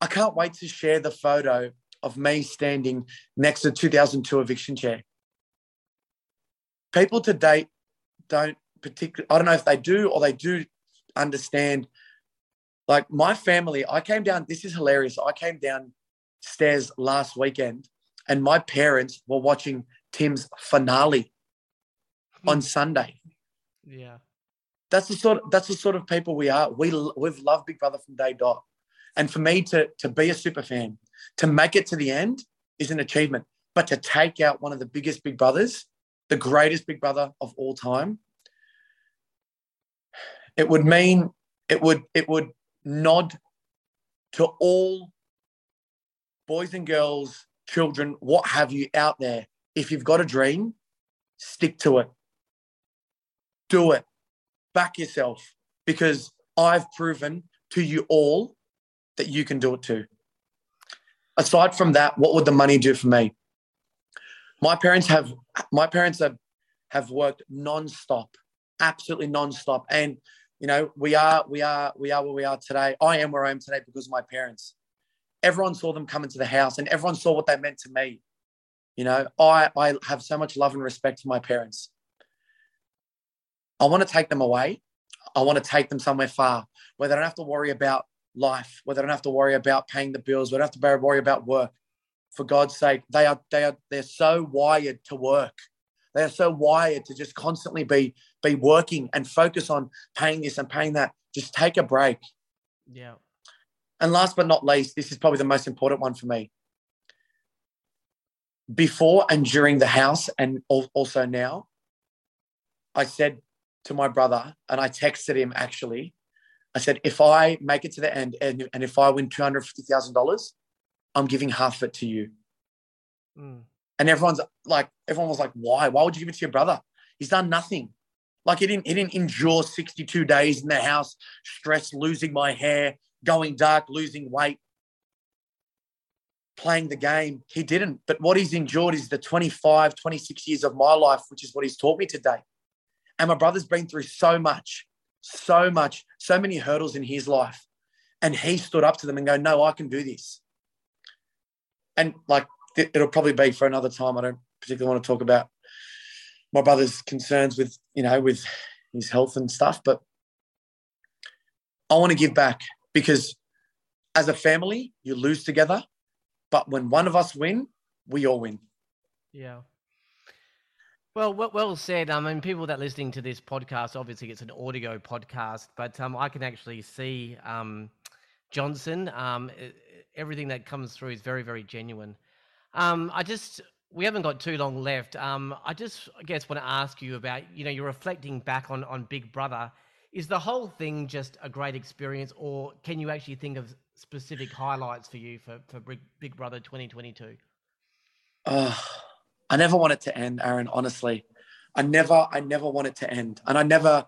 i 0.00 0.06
can't 0.06 0.34
wait 0.34 0.52
to 0.54 0.68
share 0.68 1.00
the 1.00 1.10
photo 1.10 1.70
of 2.02 2.16
me 2.16 2.42
standing 2.42 3.06
next 3.36 3.62
to 3.62 3.70
2002 3.72 4.40
eviction 4.40 4.76
chair. 4.76 5.02
People 6.92 7.20
to 7.22 7.34
date 7.34 7.68
don't 8.28 8.56
particularly 8.82 9.26
i 9.30 9.36
don't 9.36 9.46
know 9.46 9.52
if 9.52 9.64
they 9.64 9.76
do 9.76 10.10
or 10.10 10.20
they 10.20 10.32
do 10.32 10.64
understand. 11.16 11.88
Like 12.86 13.10
my 13.10 13.34
family 13.34 13.84
i 13.88 14.00
came 14.00 14.22
down 14.22 14.46
this 14.48 14.64
is 14.64 14.74
hilarious 14.74 15.18
i 15.18 15.32
came 15.32 15.58
downstairs 15.58 16.90
last 16.96 17.36
weekend 17.36 17.88
and 18.28 18.42
my 18.42 18.58
parents 18.58 19.22
were 19.26 19.40
watching 19.40 19.84
tim's 20.12 20.48
finale 20.58 21.32
on 22.46 22.58
hmm. 22.58 22.60
sunday. 22.60 23.20
Yeah. 23.86 24.18
That's 24.90 25.08
the 25.08 25.16
sort 25.16 25.42
of, 25.42 25.50
that's 25.50 25.68
the 25.68 25.74
sort 25.74 25.96
of 25.96 26.06
people 26.06 26.34
we 26.34 26.48
are. 26.48 26.70
We 26.70 26.92
we've 27.16 27.38
loved 27.40 27.66
big 27.66 27.78
brother 27.78 27.98
from 27.98 28.16
day 28.16 28.32
dot. 28.32 28.62
And 29.16 29.30
for 29.30 29.40
me 29.40 29.62
to 29.62 29.88
to 29.98 30.08
be 30.08 30.30
a 30.30 30.34
super 30.34 30.62
fan 30.62 30.98
to 31.38 31.46
make 31.46 31.76
it 31.76 31.86
to 31.86 31.96
the 31.96 32.10
end 32.10 32.44
is 32.78 32.90
an 32.90 33.00
achievement. 33.00 33.44
But 33.74 33.86
to 33.88 33.96
take 33.96 34.40
out 34.40 34.60
one 34.60 34.72
of 34.72 34.78
the 34.78 34.86
biggest 34.86 35.22
big 35.22 35.36
brothers 35.36 35.86
the 36.28 36.36
greatest 36.36 36.86
big 36.86 37.00
brother 37.00 37.32
of 37.40 37.54
all 37.56 37.74
time 37.74 38.18
it 40.56 40.68
would 40.68 40.84
mean 40.84 41.30
it 41.68 41.80
would 41.80 42.02
it 42.14 42.28
would 42.28 42.50
nod 42.84 43.38
to 44.32 44.44
all 44.60 45.10
boys 46.46 46.74
and 46.74 46.86
girls 46.86 47.46
children 47.66 48.16
what 48.20 48.46
have 48.46 48.72
you 48.72 48.88
out 48.94 49.18
there. 49.18 49.46
If 49.74 49.92
you've 49.92 50.04
got 50.04 50.20
a 50.20 50.24
dream 50.24 50.74
stick 51.36 51.78
to 51.80 51.98
it. 51.98 52.08
Do 53.68 53.92
it 53.92 54.04
back 54.78 54.98
yourself 54.98 55.54
because 55.86 56.30
i've 56.56 56.86
proven 56.92 57.42
to 57.70 57.82
you 57.82 58.06
all 58.08 58.54
that 59.18 59.28
you 59.28 59.44
can 59.44 59.58
do 59.58 59.74
it 59.74 59.82
too. 59.82 60.04
Aside 61.36 61.74
from 61.74 61.92
that 61.92 62.16
what 62.16 62.34
would 62.34 62.44
the 62.44 62.52
money 62.52 62.78
do 62.78 62.94
for 62.94 63.08
me? 63.08 63.34
My 64.62 64.74
parents 64.76 65.06
have 65.08 65.32
my 65.72 65.86
parents 65.86 66.20
have 66.20 66.36
have 66.90 67.10
worked 67.10 67.42
non-stop 67.50 68.30
absolutely 68.80 69.26
non-stop. 69.26 69.84
And 69.90 70.18
you 70.60 70.66
know 70.66 70.92
we 70.96 71.14
are 71.14 71.44
we 71.48 71.62
are 71.62 71.92
we 71.96 72.10
are 72.12 72.22
where 72.24 72.32
we 72.32 72.44
are 72.44 72.58
today. 72.64 72.96
I 73.00 73.18
am 73.18 73.30
where 73.32 73.44
i 73.44 73.50
am 73.50 73.60
today 73.60 73.80
because 73.84 74.06
of 74.06 74.12
my 74.12 74.22
parents. 74.22 74.74
Everyone 75.42 75.74
saw 75.74 75.92
them 75.92 76.06
come 76.06 76.24
into 76.24 76.38
the 76.38 76.46
house 76.46 76.78
and 76.78 76.88
everyone 76.88 77.14
saw 77.14 77.32
what 77.32 77.46
they 77.46 77.56
meant 77.56 77.78
to 77.78 77.90
me. 77.90 78.20
You 78.96 79.04
know 79.04 79.26
i 79.38 79.70
i 79.76 79.94
have 80.10 80.22
so 80.22 80.38
much 80.38 80.56
love 80.56 80.74
and 80.74 80.82
respect 80.82 81.20
for 81.20 81.28
my 81.28 81.40
parents 81.40 81.90
i 83.80 83.86
want 83.86 84.06
to 84.06 84.12
take 84.12 84.28
them 84.28 84.40
away. 84.40 84.80
I 85.36 85.42
want 85.42 85.62
to 85.62 85.70
take 85.70 85.88
them 85.88 85.98
somewhere 85.98 86.28
far 86.28 86.66
where 86.96 87.08
they 87.08 87.14
don't 87.14 87.24
have 87.24 87.34
to 87.36 87.42
worry 87.42 87.70
about 87.70 88.06
life 88.34 88.80
where 88.84 88.94
they 88.94 89.02
don't 89.02 89.10
have 89.10 89.22
to 89.22 89.30
worry 89.30 89.54
about 89.54 89.88
paying 89.88 90.12
the 90.12 90.18
bills 90.18 90.50
where 90.50 90.58
they 90.58 90.62
don't 90.62 90.74
have 90.74 90.98
to 90.98 91.04
worry 91.04 91.18
about 91.18 91.46
work. 91.46 91.72
For 92.32 92.44
god's 92.44 92.76
sake 92.76 93.02
they 93.10 93.26
are 93.26 93.40
they 93.50 93.64
are 93.64 93.76
they're 93.90 94.02
so 94.02 94.48
wired 94.50 95.04
to 95.04 95.14
work. 95.14 95.58
They 96.14 96.22
are 96.22 96.28
so 96.28 96.50
wired 96.50 97.04
to 97.06 97.14
just 97.14 97.34
constantly 97.34 97.84
be 97.84 98.14
be 98.42 98.54
working 98.54 99.10
and 99.12 99.28
focus 99.28 99.70
on 99.70 99.90
paying 100.16 100.40
this 100.42 100.58
and 100.58 100.68
paying 100.68 100.94
that. 100.94 101.12
Just 101.34 101.52
take 101.52 101.76
a 101.76 101.82
break. 101.82 102.18
Yeah. 102.90 103.14
and 104.00 104.12
last 104.12 104.34
but 104.34 104.46
not 104.46 104.64
least, 104.64 104.96
this 104.96 105.12
is 105.12 105.18
probably 105.18 105.38
the 105.38 105.44
most 105.44 105.66
important 105.66 106.00
one 106.00 106.14
for 106.14 106.26
me. 106.26 106.50
Before 108.72 109.26
and 109.30 109.44
during 109.44 109.78
the 109.78 109.86
house, 109.86 110.30
and 110.38 110.62
also 110.68 111.26
now, 111.26 111.68
I 112.94 113.04
said 113.04 113.38
to 113.88 113.94
my 113.94 114.06
brother, 114.06 114.54
and 114.68 114.80
I 114.80 114.88
texted 114.88 115.36
him 115.36 115.52
actually, 115.56 116.14
I 116.74 116.78
said, 116.78 117.00
if 117.04 117.20
I 117.20 117.58
make 117.60 117.84
it 117.84 117.92
to 117.92 118.02
the 118.02 118.14
end 118.14 118.36
and, 118.40 118.68
and 118.72 118.84
if 118.84 118.98
I 118.98 119.08
win 119.08 119.28
$250,000, 119.30 120.52
I'm 121.14 121.26
giving 121.26 121.48
half 121.48 121.76
of 121.76 121.84
it 121.84 121.94
to 121.94 122.06
you. 122.06 122.28
Mm. 123.36 123.62
And 123.98 124.08
everyone's 124.08 124.40
like, 124.66 124.88
everyone 125.08 125.30
was 125.30 125.38
like, 125.38 125.52
why? 125.54 125.88
Why 125.88 126.04
would 126.04 126.14
you 126.14 126.20
give 126.20 126.28
it 126.28 126.36
to 126.36 126.42
your 126.42 126.52
brother? 126.52 126.80
He's 127.18 127.30
done 127.30 127.48
nothing. 127.48 127.88
Like 128.44 128.58
he 128.58 128.66
didn't, 128.66 128.86
he 128.86 128.94
didn't 128.94 129.14
endure 129.14 129.62
62 129.62 130.24
days 130.26 130.62
in 130.62 130.68
the 130.68 130.76
house, 130.76 131.16
stress, 131.44 131.92
losing 131.94 132.32
my 132.32 132.52
hair, 132.52 132.96
going 133.24 133.56
dark, 133.56 133.86
losing 133.88 134.30
weight, 134.30 134.58
playing 136.56 136.88
the 136.88 136.96
game. 136.96 137.42
He 137.48 137.62
didn't. 137.62 138.00
But 138.06 138.20
what 138.20 138.36
he's 138.36 138.52
endured 138.52 138.94
is 138.94 139.08
the 139.08 139.18
25, 139.18 139.94
26 139.94 140.46
years 140.46 140.62
of 140.64 140.76
my 140.76 140.92
life, 140.92 141.22
which 141.30 141.42
is 141.42 141.54
what 141.54 141.64
he's 141.64 141.76
taught 141.76 141.98
me 141.98 142.06
today. 142.06 142.38
And 143.18 143.28
my 143.28 143.34
brother's 143.34 143.66
been 143.66 143.86
through 143.86 144.02
so 144.02 144.38
much, 144.38 144.86
so 145.20 145.70
much, 145.70 146.04
so 146.18 146.40
many 146.40 146.58
hurdles 146.58 146.96
in 146.96 147.02
his 147.02 147.26
life. 147.26 147.66
And 148.22 148.34
he 148.34 148.56
stood 148.56 148.84
up 148.84 148.96
to 148.98 149.06
them 149.06 149.18
and 149.18 149.26
go, 149.26 149.36
no, 149.36 149.62
I 149.62 149.72
can 149.72 149.88
do 149.88 150.02
this. 150.02 150.40
And 151.96 152.14
like, 152.28 152.46
it'll 152.76 153.08
probably 153.08 153.32
be 153.32 153.50
for 153.50 153.66
another 153.66 153.88
time. 153.90 154.18
I 154.18 154.22
don't 154.22 154.38
particularly 154.60 154.92
want 154.92 155.02
to 155.02 155.06
talk 155.06 155.22
about 155.22 155.48
my 156.52 156.62
brother's 156.62 157.02
concerns 157.02 157.58
with, 157.58 157.76
you 157.94 158.02
know, 158.02 158.20
with 158.20 158.44
his 158.92 159.10
health 159.10 159.36
and 159.36 159.50
stuff, 159.50 159.82
but 159.84 160.00
I 161.90 161.94
want 161.94 162.10
to 162.10 162.18
give 162.18 162.34
back 162.34 162.60
because 162.92 163.36
as 164.14 164.28
a 164.28 164.34
family, 164.34 164.92
you 165.02 165.14
lose 165.14 165.44
together. 165.44 165.84
But 166.50 166.68
when 166.68 166.88
one 166.88 167.06
of 167.06 167.14
us 167.14 167.34
win, 167.34 167.68
we 168.06 168.26
all 168.26 168.40
win. 168.40 168.58
Yeah. 169.32 169.60
Well, 171.18 171.34
well, 171.34 171.74
said. 171.74 172.10
I 172.10 172.20
mean, 172.20 172.40
people 172.40 172.64
that 172.66 172.76
are 172.76 172.80
listening 172.80 173.10
to 173.10 173.20
this 173.20 173.40
podcast, 173.40 173.96
obviously 173.96 174.30
it's 174.30 174.40
an 174.40 174.52
audio 174.52 175.00
podcast, 175.00 175.66
but 175.74 175.98
um, 175.98 176.16
I 176.16 176.28
can 176.28 176.44
actually 176.44 176.80
see 176.80 177.36
um, 177.44 177.90
Johnson. 178.52 179.10
Um, 179.12 179.50
everything 180.14 180.46
that 180.46 180.64
comes 180.64 180.94
through 180.94 181.08
is 181.08 181.20
very, 181.20 181.42
very 181.42 181.64
genuine. 181.64 182.14
Um, 182.72 183.10
I 183.12 183.24
just, 183.24 183.60
we 183.90 184.04
haven't 184.04 184.22
got 184.22 184.38
too 184.38 184.56
long 184.58 184.80
left. 184.80 185.16
Um, 185.16 185.56
I 185.64 185.74
just, 185.74 186.08
I 186.16 186.22
guess, 186.22 186.48
want 186.48 186.62
to 186.62 186.64
ask 186.68 187.02
you 187.02 187.16
about, 187.16 187.42
you 187.52 187.64
know, 187.64 187.70
you're 187.70 187.86
reflecting 187.86 188.38
back 188.38 188.70
on 188.70 188.84
on 188.84 189.02
Big 189.10 189.32
Brother. 189.32 189.72
Is 190.12 190.28
the 190.28 190.38
whole 190.38 190.68
thing 190.68 191.08
just 191.08 191.36
a 191.42 191.48
great 191.48 191.74
experience, 191.74 192.32
or 192.36 192.74
can 192.84 193.00
you 193.00 193.10
actually 193.10 193.34
think 193.34 193.58
of 193.58 193.74
specific 193.94 194.52
highlights 194.52 195.08
for 195.08 195.16
you 195.16 195.40
for 195.40 195.58
for 195.66 195.80
Big 196.20 196.36
Brother 196.36 196.60
2022? 196.60 197.36
Oh, 198.46 198.88
I 199.50 199.56
never 199.56 199.76
want 199.76 199.92
it 199.92 200.00
to 200.02 200.16
end, 200.16 200.40
Aaron. 200.42 200.68
Honestly, 200.68 201.24
I 201.74 201.82
never, 201.82 202.26
I 202.30 202.40
never 202.40 202.68
want 202.68 202.86
it 202.86 202.96
to 202.96 203.10
end, 203.10 203.40
and 203.46 203.56
I 203.56 203.62
never, 203.62 204.06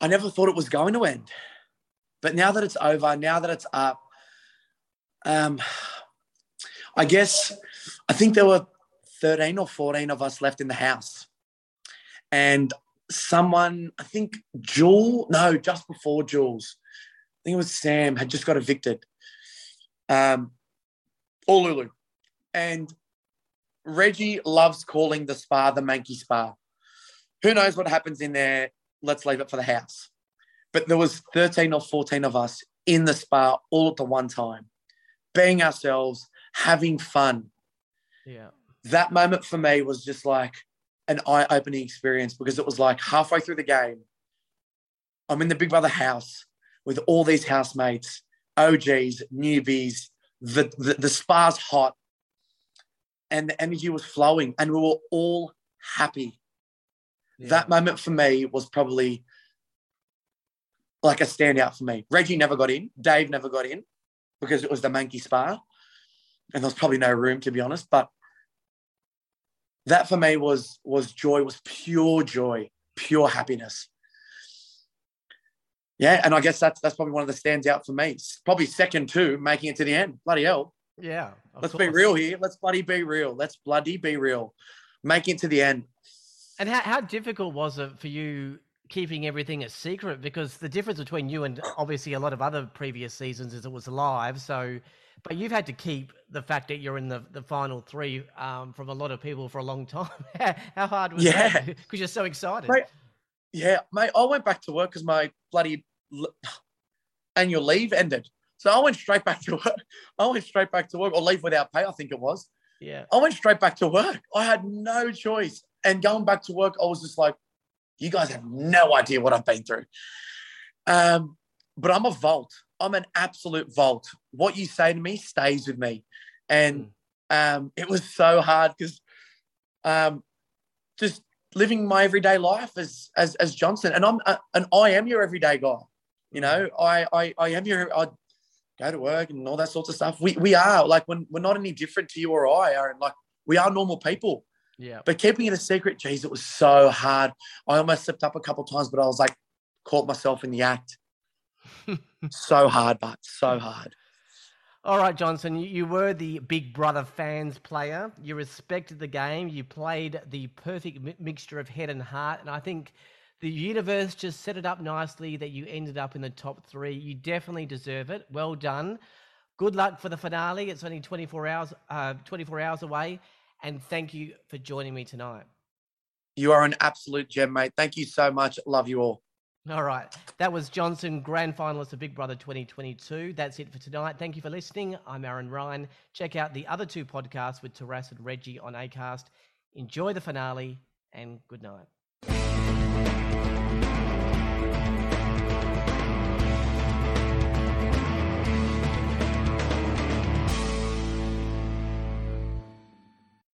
I 0.00 0.08
never 0.08 0.30
thought 0.30 0.48
it 0.48 0.56
was 0.56 0.68
going 0.68 0.94
to 0.94 1.04
end. 1.04 1.30
But 2.20 2.34
now 2.34 2.52
that 2.52 2.64
it's 2.64 2.76
over, 2.80 3.16
now 3.16 3.40
that 3.40 3.50
it's 3.50 3.66
up, 3.72 4.00
um, 5.24 5.60
I 6.96 7.04
guess 7.04 7.52
I 8.08 8.12
think 8.12 8.34
there 8.34 8.46
were 8.46 8.66
13 9.20 9.58
or 9.58 9.66
14 9.66 10.10
of 10.10 10.22
us 10.22 10.40
left 10.40 10.60
in 10.60 10.68
the 10.68 10.74
house. 10.74 11.26
And 12.30 12.72
someone, 13.10 13.90
I 13.98 14.02
think 14.02 14.38
Jewel, 14.60 15.26
no, 15.30 15.56
just 15.56 15.86
before 15.86 16.22
Jules, 16.22 16.76
I 16.80 17.40
think 17.44 17.54
it 17.54 17.58
was 17.58 17.72
Sam, 17.72 18.16
had 18.16 18.30
just 18.30 18.46
got 18.46 18.56
evicted. 18.56 19.04
Um, 20.08 20.52
or 21.46 21.62
Lulu. 21.62 21.88
And 22.54 22.92
Reggie 23.84 24.40
loves 24.44 24.84
calling 24.84 25.26
the 25.26 25.34
spa 25.34 25.70
the 25.70 25.80
Mankey 25.80 26.14
Spa. 26.14 26.54
Who 27.42 27.54
knows 27.54 27.76
what 27.76 27.88
happens 27.88 28.20
in 28.20 28.32
there? 28.32 28.70
Let's 29.02 29.26
leave 29.26 29.40
it 29.40 29.50
for 29.50 29.56
the 29.56 29.62
house. 29.62 30.10
But 30.72 30.88
there 30.88 30.96
was 30.96 31.22
13 31.34 31.72
or 31.72 31.80
14 31.80 32.24
of 32.24 32.36
us 32.36 32.62
in 32.86 33.04
the 33.04 33.14
spa 33.14 33.58
all 33.70 33.90
at 33.90 33.96
the 33.96 34.04
one 34.04 34.28
time, 34.28 34.66
being 35.34 35.62
ourselves, 35.62 36.28
having 36.54 36.98
fun. 36.98 37.50
Yeah. 38.24 38.48
That 38.84 39.12
moment 39.12 39.44
for 39.44 39.58
me 39.58 39.82
was 39.82 40.04
just 40.04 40.24
like 40.24 40.54
an 41.08 41.20
eye-opening 41.26 41.82
experience 41.82 42.34
because 42.34 42.58
it 42.58 42.66
was 42.66 42.78
like 42.78 43.00
halfway 43.00 43.40
through 43.40 43.56
the 43.56 43.62
game, 43.62 43.98
I'm 45.28 45.42
in 45.42 45.48
the 45.48 45.54
Big 45.54 45.70
Brother 45.70 45.88
house 45.88 46.46
with 46.84 46.98
all 47.06 47.24
these 47.24 47.44
housemates, 47.44 48.22
OGs, 48.56 49.22
newbies. 49.34 50.08
The, 50.40 50.72
the, 50.76 50.94
the 50.94 51.08
spa's 51.08 51.56
hot 51.56 51.94
and 53.32 53.48
the 53.48 53.60
energy 53.60 53.88
was 53.88 54.04
flowing 54.04 54.54
and 54.58 54.70
we 54.70 54.78
were 54.78 54.96
all 55.10 55.52
happy. 55.96 56.38
Yeah. 57.38 57.48
That 57.48 57.68
moment 57.68 57.98
for 57.98 58.10
me 58.10 58.44
was 58.44 58.68
probably 58.68 59.24
like 61.02 61.20
a 61.20 61.24
standout 61.24 61.76
for 61.76 61.84
me. 61.84 62.06
Reggie 62.10 62.36
never 62.36 62.54
got 62.54 62.70
in. 62.70 62.90
Dave 63.00 63.30
never 63.30 63.48
got 63.48 63.66
in 63.66 63.82
because 64.40 64.62
it 64.62 64.70
was 64.70 64.82
the 64.82 64.90
Monkey 64.90 65.18
Spa. 65.18 65.60
And 66.54 66.62
there 66.62 66.68
was 66.68 66.74
probably 66.74 66.98
no 66.98 67.10
room 67.10 67.40
to 67.40 67.50
be 67.50 67.60
honest. 67.60 67.88
But 67.90 68.08
that 69.86 70.08
for 70.08 70.16
me 70.16 70.36
was 70.36 70.78
was 70.84 71.12
joy, 71.12 71.42
was 71.42 71.60
pure 71.64 72.22
joy, 72.22 72.70
pure 72.94 73.28
happiness. 73.28 73.88
Yeah, 75.98 76.20
and 76.24 76.34
I 76.34 76.40
guess 76.40 76.60
that's 76.60 76.80
that's 76.80 76.94
probably 76.94 77.12
one 77.12 77.22
of 77.22 77.28
the 77.28 77.32
stands 77.32 77.66
out 77.66 77.86
for 77.86 77.92
me. 77.92 78.16
Probably 78.44 78.66
second 78.66 79.08
to 79.10 79.38
making 79.38 79.70
it 79.70 79.76
to 79.76 79.84
the 79.84 79.94
end. 79.94 80.18
Bloody 80.24 80.44
hell. 80.44 80.74
Yeah. 81.00 81.30
Let's 81.60 81.72
course. 81.72 81.86
be 81.86 81.88
real 81.88 82.14
here. 82.14 82.38
Let's 82.40 82.56
bloody 82.56 82.82
be 82.82 83.02
real. 83.02 83.34
Let's 83.34 83.56
bloody 83.56 83.96
be 83.96 84.16
real. 84.16 84.54
Make 85.02 85.28
it 85.28 85.38
to 85.38 85.48
the 85.48 85.62
end. 85.62 85.84
And 86.58 86.68
how, 86.68 86.80
how 86.80 87.00
difficult 87.00 87.54
was 87.54 87.78
it 87.78 87.98
for 87.98 88.08
you 88.08 88.58
keeping 88.88 89.26
everything 89.26 89.64
a 89.64 89.68
secret? 89.68 90.20
Because 90.20 90.58
the 90.58 90.68
difference 90.68 90.98
between 90.98 91.28
you 91.28 91.44
and 91.44 91.60
obviously 91.76 92.12
a 92.12 92.20
lot 92.20 92.32
of 92.32 92.42
other 92.42 92.68
previous 92.74 93.14
seasons 93.14 93.54
is 93.54 93.64
it 93.64 93.72
was 93.72 93.88
live. 93.88 94.40
So, 94.40 94.78
but 95.24 95.36
you've 95.36 95.52
had 95.52 95.66
to 95.66 95.72
keep 95.72 96.12
the 96.30 96.42
fact 96.42 96.68
that 96.68 96.78
you're 96.78 96.98
in 96.98 97.08
the, 97.08 97.24
the 97.32 97.42
final 97.42 97.80
three 97.80 98.24
um, 98.36 98.72
from 98.72 98.88
a 98.88 98.94
lot 98.94 99.10
of 99.10 99.20
people 99.20 99.48
for 99.48 99.58
a 99.58 99.64
long 99.64 99.86
time. 99.86 100.10
how 100.76 100.86
hard 100.86 101.14
was 101.14 101.24
yeah. 101.24 101.48
that? 101.48 101.66
Because 101.66 101.98
you're 101.98 102.08
so 102.08 102.24
excited. 102.24 102.68
Mate, 102.68 102.84
yeah, 103.52 103.80
mate. 103.92 104.10
I 104.14 104.24
went 104.24 104.44
back 104.44 104.60
to 104.62 104.72
work 104.72 104.90
because 104.90 105.04
my 105.04 105.30
bloody 105.50 105.84
annual 107.36 107.62
leave 107.62 107.92
ended. 107.92 108.28
So 108.62 108.70
I 108.70 108.78
went 108.78 108.94
straight 108.94 109.24
back 109.24 109.40
to 109.42 109.56
work. 109.56 109.82
I 110.16 110.26
went 110.28 110.44
straight 110.44 110.70
back 110.70 110.88
to 110.90 110.98
work 110.98 111.14
or 111.14 111.20
leave 111.20 111.42
without 111.42 111.72
pay, 111.72 111.84
I 111.84 111.90
think 111.90 112.12
it 112.12 112.20
was. 112.20 112.48
Yeah. 112.80 113.06
I 113.12 113.16
went 113.16 113.34
straight 113.34 113.58
back 113.58 113.74
to 113.78 113.88
work. 113.88 114.20
I 114.32 114.44
had 114.44 114.64
no 114.64 115.10
choice. 115.10 115.64
And 115.82 116.00
going 116.00 116.24
back 116.24 116.44
to 116.44 116.52
work, 116.52 116.76
I 116.80 116.84
was 116.84 117.02
just 117.02 117.18
like, 117.18 117.34
you 117.98 118.08
guys 118.08 118.30
have 118.30 118.44
no 118.44 118.94
idea 118.94 119.20
what 119.20 119.32
I've 119.32 119.44
been 119.44 119.64
through. 119.64 119.86
Um, 120.86 121.36
but 121.76 121.90
I'm 121.90 122.06
a 122.06 122.12
vault. 122.12 122.52
I'm 122.78 122.94
an 122.94 123.04
absolute 123.16 123.74
vault. 123.74 124.08
What 124.30 124.56
you 124.56 124.66
say 124.66 124.92
to 124.92 125.00
me 125.00 125.16
stays 125.16 125.66
with 125.66 125.78
me. 125.78 126.04
And 126.48 126.90
mm. 127.32 127.56
um, 127.56 127.72
it 127.76 127.88
was 127.88 128.04
so 128.04 128.40
hard 128.40 128.74
because 128.78 129.00
um, 129.82 130.22
just 131.00 131.22
living 131.56 131.84
my 131.84 132.04
everyday 132.04 132.38
life 132.38 132.78
as 132.78 133.10
as, 133.16 133.34
as 133.36 133.56
Johnson, 133.56 133.92
and 133.92 134.04
I'm 134.04 134.20
uh, 134.24 134.36
and 134.54 134.66
I 134.72 134.90
am 134.90 135.08
your 135.08 135.20
everyday 135.20 135.58
guy. 135.58 135.78
You 136.30 136.40
know, 136.40 136.68
mm. 136.68 136.70
I 136.78 137.06
I, 137.12 137.34
I 137.38 137.48
am 137.50 137.66
your 137.66 137.96
I 137.96 138.06
go 138.78 138.90
to 138.90 138.98
work 138.98 139.30
and 139.30 139.46
all 139.46 139.56
that 139.56 139.68
sorts 139.68 139.88
of 139.88 139.94
stuff. 139.94 140.20
We 140.20 140.36
we 140.38 140.54
are 140.54 140.86
like 140.86 141.06
when 141.06 141.26
we're 141.30 141.40
not 141.40 141.56
any 141.56 141.72
different 141.72 142.08
to 142.10 142.20
you 142.20 142.30
or 142.30 142.46
I 142.46 142.74
are 142.74 142.94
like 143.00 143.14
we 143.46 143.56
are 143.56 143.70
normal 143.70 143.96
people. 143.96 144.44
Yeah. 144.78 145.00
But 145.04 145.18
keeping 145.18 145.46
it 145.46 145.52
a 145.52 145.58
secret, 145.58 145.98
geez, 145.98 146.24
it 146.24 146.30
was 146.30 146.44
so 146.44 146.88
hard. 146.88 147.32
I 147.68 147.76
almost 147.76 148.04
slipped 148.04 148.24
up 148.24 148.36
a 148.36 148.40
couple 148.40 148.64
times, 148.64 148.88
but 148.88 149.00
I 149.00 149.06
was 149.06 149.18
like 149.18 149.34
caught 149.84 150.06
myself 150.06 150.44
in 150.44 150.50
the 150.50 150.62
act. 150.62 150.98
so 152.30 152.68
hard, 152.68 152.98
but 152.98 153.18
so 153.22 153.58
hard. 153.58 153.94
All 154.84 154.98
right, 154.98 155.14
Johnson, 155.14 155.56
you 155.56 155.86
were 155.86 156.12
the 156.12 156.40
Big 156.40 156.74
Brother 156.74 157.04
fans 157.04 157.56
player. 157.58 158.10
You 158.20 158.34
respected 158.34 158.98
the 158.98 159.06
game. 159.06 159.46
You 159.46 159.62
played 159.62 160.20
the 160.30 160.48
perfect 160.48 161.20
mixture 161.20 161.60
of 161.60 161.68
head 161.68 161.88
and 161.88 162.02
heart. 162.02 162.40
And 162.40 162.50
I 162.50 162.58
think 162.58 162.92
the 163.42 163.50
universe 163.50 164.14
just 164.14 164.40
set 164.40 164.56
it 164.56 164.64
up 164.64 164.80
nicely 164.80 165.36
that 165.36 165.50
you 165.50 165.66
ended 165.68 165.98
up 165.98 166.14
in 166.14 166.22
the 166.22 166.30
top 166.30 166.64
three. 166.64 166.92
You 166.92 167.12
definitely 167.12 167.66
deserve 167.66 168.08
it. 168.10 168.24
Well 168.30 168.54
done. 168.54 169.00
Good 169.56 169.74
luck 169.74 170.00
for 170.00 170.08
the 170.08 170.16
finale. 170.16 170.70
It's 170.70 170.84
only 170.84 171.00
24 171.00 171.48
hours, 171.48 171.74
uh, 171.90 172.14
24 172.24 172.60
hours 172.60 172.82
away. 172.84 173.18
And 173.64 173.82
thank 173.82 174.14
you 174.14 174.34
for 174.46 174.58
joining 174.58 174.94
me 174.94 175.04
tonight. 175.04 175.42
You 176.36 176.52
are 176.52 176.64
an 176.64 176.76
absolute 176.80 177.28
gem, 177.28 177.52
mate. 177.52 177.72
Thank 177.76 177.96
you 177.96 178.06
so 178.06 178.30
much. 178.30 178.60
Love 178.64 178.88
you 178.88 179.00
all. 179.00 179.22
All 179.68 179.82
right. 179.82 180.06
That 180.38 180.52
was 180.52 180.68
Johnson, 180.68 181.20
grand 181.20 181.56
finalist 181.56 181.92
of 181.92 181.98
Big 181.98 182.14
Brother 182.14 182.36
2022. 182.36 183.32
That's 183.32 183.58
it 183.58 183.72
for 183.72 183.78
tonight. 183.78 184.16
Thank 184.20 184.36
you 184.36 184.42
for 184.42 184.50
listening. 184.50 184.96
I'm 185.04 185.24
Aaron 185.24 185.50
Ryan. 185.50 185.88
Check 186.12 186.36
out 186.36 186.54
the 186.54 186.66
other 186.68 186.86
two 186.86 187.04
podcasts 187.04 187.60
with 187.60 187.74
Taras 187.74 188.12
and 188.12 188.24
Reggie 188.24 188.60
on 188.60 188.74
ACAST. 188.74 189.24
Enjoy 189.74 190.12
the 190.12 190.20
finale 190.20 190.78
and 191.12 191.40
good 191.48 191.62
night. 191.62 191.86